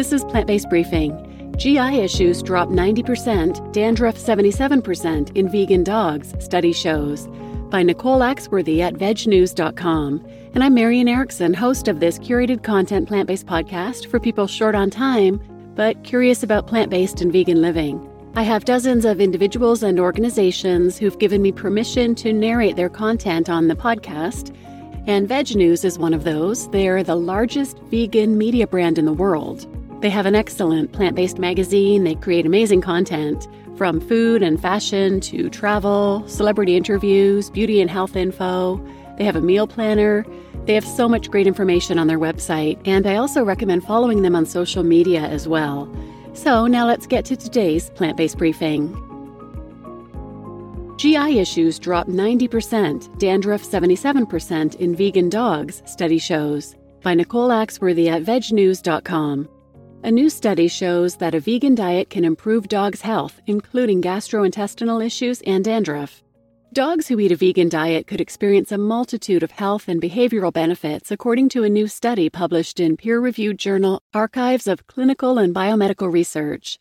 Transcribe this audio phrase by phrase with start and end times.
[0.00, 1.54] This is Plant Based Briefing.
[1.58, 7.28] GI issues drop 90%, dandruff 77% in vegan dogs, study shows.
[7.68, 10.26] By Nicole Axworthy at vegnews.com.
[10.54, 14.74] And I'm Marian Erickson, host of this curated content plant based podcast for people short
[14.74, 15.38] on time,
[15.74, 18.08] but curious about plant based and vegan living.
[18.36, 23.50] I have dozens of individuals and organizations who've given me permission to narrate their content
[23.50, 24.56] on the podcast,
[25.06, 26.70] and Veg News is one of those.
[26.70, 29.66] They're the largest vegan media brand in the world.
[30.00, 33.46] They have an excellent plant based magazine, they create amazing content
[33.76, 38.78] from food and fashion to travel, celebrity interviews, beauty and health info.
[39.16, 40.24] They have a meal planner.
[40.66, 44.36] They have so much great information on their website, and I also recommend following them
[44.36, 45.90] on social media as well.
[46.34, 48.94] So now let's get to today's plant based briefing.
[50.98, 56.76] GI issues drop 90%, dandruff 77% in vegan dogs, study shows.
[57.02, 59.48] By Nicole Axworthy at vegnews.com.
[60.02, 65.42] A new study shows that a vegan diet can improve dogs' health, including gastrointestinal issues
[65.42, 66.22] and dandruff.
[66.72, 71.10] Dogs who eat a vegan diet could experience a multitude of health and behavioral benefits,
[71.10, 76.10] according to a new study published in peer reviewed journal Archives of Clinical and Biomedical
[76.10, 76.78] Research.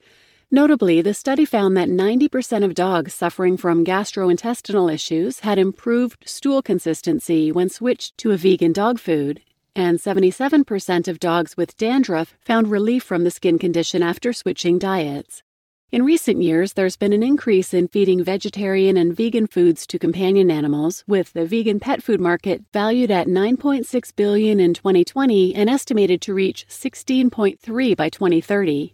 [0.50, 6.62] Notably, the study found that 90% of dogs suffering from gastrointestinal issues had improved stool
[6.62, 9.42] consistency when switched to a vegan dog food,
[9.76, 15.44] and 77% of dogs with dandruff found relief from the skin condition after switching diets.
[15.92, 20.52] In recent years, there's been an increase in feeding vegetarian and vegan foods to companion
[20.52, 26.22] animals, with the vegan pet food market valued at 9.6 billion in 2020 and estimated
[26.22, 28.94] to reach 16.3 by 2030.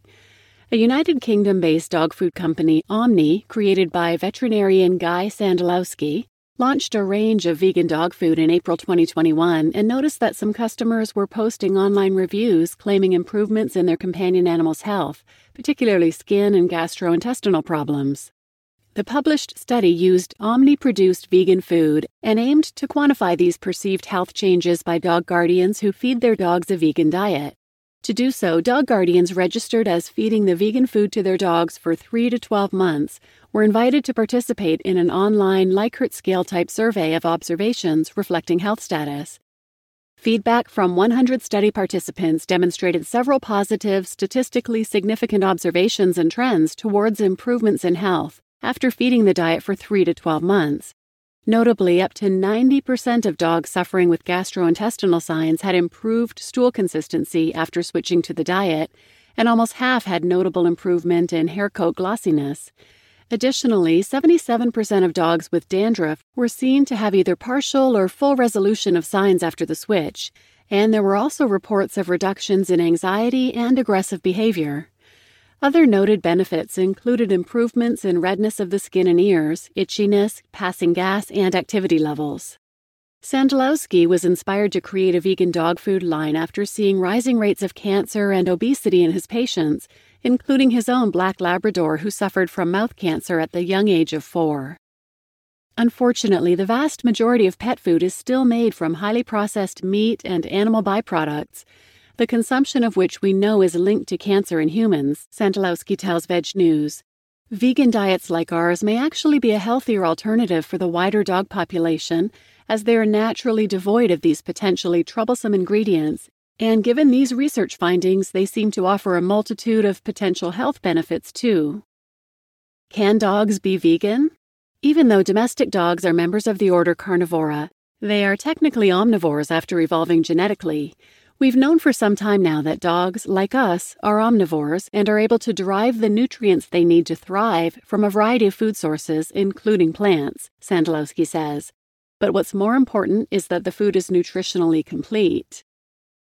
[0.71, 7.45] A United Kingdom-based dog food company, Omni, created by veterinarian Guy Sandelowsky, launched a range
[7.45, 12.13] of vegan dog food in April 2021 and noticed that some customers were posting online
[12.13, 15.21] reviews claiming improvements in their companion animal's health,
[15.53, 18.31] particularly skin and gastrointestinal problems.
[18.93, 24.33] The published study used Omni produced vegan food and aimed to quantify these perceived health
[24.33, 27.55] changes by dog guardians who feed their dogs a vegan diet.
[28.03, 31.95] To do so, dog guardians registered as feeding the vegan food to their dogs for
[31.95, 33.19] 3 to 12 months
[33.55, 38.81] were invited to participate in an online Likert scale type survey of observations reflecting health
[38.81, 39.39] status.
[40.17, 47.85] Feedback from 100 study participants demonstrated several positive, statistically significant observations and trends towards improvements
[47.85, 50.93] in health after feeding the diet for 3 to 12 months.
[51.45, 57.81] Notably, up to 90% of dogs suffering with gastrointestinal signs had improved stool consistency after
[57.81, 58.91] switching to the diet,
[59.37, 62.73] and almost half had notable improvement in hair coat glossiness.
[63.31, 68.95] Additionally, 77% of dogs with dandruff were seen to have either partial or full resolution
[68.95, 70.31] of signs after the switch,
[70.69, 74.89] and there were also reports of reductions in anxiety and aggressive behavior.
[75.59, 81.31] Other noted benefits included improvements in redness of the skin and ears, itchiness, passing gas,
[81.31, 82.59] and activity levels.
[83.23, 87.73] Sandlowski was inspired to create a vegan dog food line after seeing rising rates of
[87.73, 89.87] cancer and obesity in his patients,
[90.25, 94.23] including his own black Labrador who suffered from mouth cancer at the young age of
[94.23, 94.75] four.
[95.77, 100.47] Unfortunately, the vast majority of pet food is still made from highly processed meat and
[100.47, 101.63] animal byproducts,
[102.17, 106.47] the consumption of which we know is linked to cancer in humans, Sandelowsky tells Veg
[106.55, 107.03] News.
[107.51, 112.31] Vegan diets like ours may actually be a healthier alternative for the wider dog population,
[112.67, 118.31] as they are naturally devoid of these potentially troublesome ingredients, and given these research findings,
[118.31, 121.83] they seem to offer a multitude of potential health benefits too.
[122.89, 124.31] Can dogs be vegan?
[124.81, 127.69] Even though domestic dogs are members of the order Carnivora,
[128.01, 130.93] they are technically omnivores after evolving genetically,
[131.37, 135.37] We've known for some time now that dogs, like us, are omnivores and are able
[135.39, 139.91] to derive the nutrients they need to thrive from a variety of food sources, including
[139.91, 141.73] plants, Sandelowsky says.
[142.21, 145.65] But what's more important is that the food is nutritionally complete.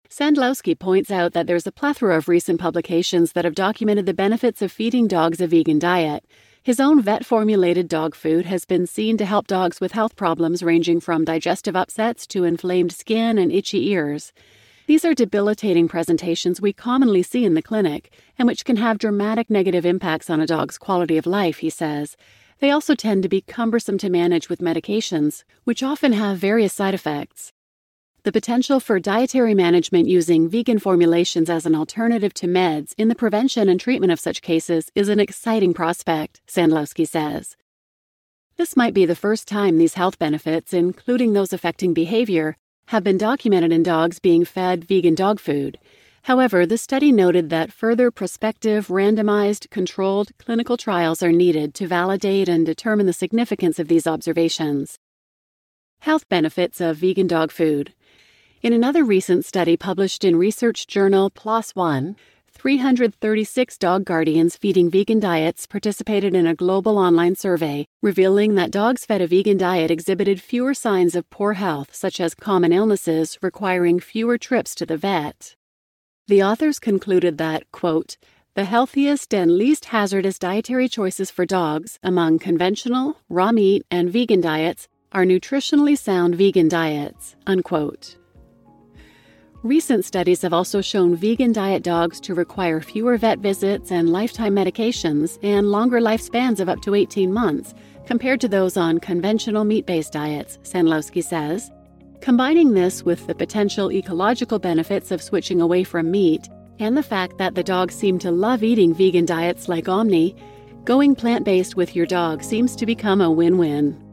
[0.09, 4.59] Sandelowsky points out that there's a plethora of recent publications that have documented the benefits
[4.63, 6.25] of feeding dogs a vegan diet.
[6.63, 10.63] His own vet formulated dog food has been seen to help dogs with health problems
[10.63, 14.33] ranging from digestive upsets to inflamed skin and itchy ears.
[14.87, 19.51] These are debilitating presentations we commonly see in the clinic and which can have dramatic
[19.51, 22.17] negative impacts on a dog's quality of life, he says.
[22.57, 26.95] They also tend to be cumbersome to manage with medications, which often have various side
[26.95, 27.53] effects.
[28.23, 33.15] The potential for dietary management using vegan formulations as an alternative to meds in the
[33.15, 37.55] prevention and treatment of such cases is an exciting prospect, Sandelowsky says.
[38.57, 42.57] This might be the first time these health benefits, including those affecting behavior,
[42.87, 45.79] have been documented in dogs being fed vegan dog food.
[46.23, 52.49] However, the study noted that further prospective, randomized, controlled clinical trials are needed to validate
[52.49, 54.99] and determine the significance of these observations.
[56.01, 57.93] Health benefits of vegan dog food.
[58.61, 62.17] In another recent study published in research journal PLOS One,
[62.51, 69.05] 336 dog guardians feeding vegan diets participated in a global online survey, revealing that dogs
[69.05, 73.97] fed a vegan diet exhibited fewer signs of poor health, such as common illnesses requiring
[73.97, 75.55] fewer trips to the vet.
[76.27, 78.17] The authors concluded that, quote,
[78.55, 84.41] the healthiest and least hazardous dietary choices for dogs among conventional, raw meat, and vegan
[84.41, 88.18] diets are nutritionally sound vegan diets, unquote.
[89.63, 94.55] Recent studies have also shown vegan diet dogs to require fewer vet visits and lifetime
[94.55, 97.73] medications and longer lifespans of up to 18 months
[98.05, 101.71] compared to those on conventional meat based diets, Sandlowski says.
[102.21, 106.47] Combining this with the potential ecological benefits of switching away from meat
[106.79, 110.37] and the fact that the dogs seem to love eating vegan diets like Omni,
[110.85, 114.08] going plant based with your dog seems to become a win win.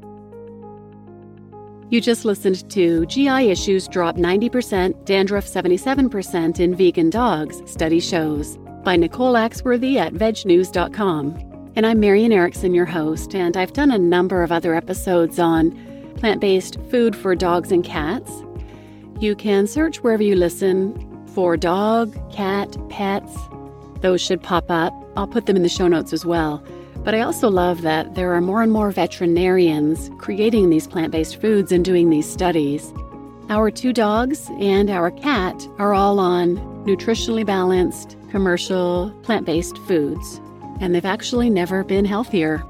[1.89, 8.59] You just listened to GI issues drop 90%, dandruff 77% in vegan dogs, study shows,
[8.83, 11.71] by Nicole Axworthy at vegnews.com.
[11.77, 15.71] And I'm Marian Erickson, your host, and I've done a number of other episodes on
[16.17, 18.33] plant based food for dogs and cats.
[19.21, 23.33] You can search wherever you listen for dog, cat, pets.
[24.01, 24.93] Those should pop up.
[25.17, 26.65] I'll put them in the show notes as well.
[27.07, 31.41] But I also love that there are more and more veterinarians creating these plant based
[31.41, 32.93] foods and doing these studies.
[33.49, 40.41] Our two dogs and our cat are all on nutritionally balanced, commercial, plant based foods,
[40.81, 42.65] and they've actually never been healthier.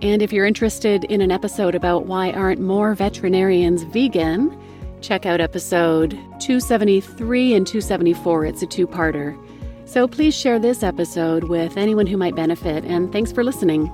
[0.00, 4.58] And if you're interested in an episode about why aren't more veterinarians vegan,
[5.02, 8.46] check out episode 273 and 274.
[8.46, 9.36] It's a two parter.
[9.92, 13.92] So please share this episode with anyone who might benefit, and thanks for listening.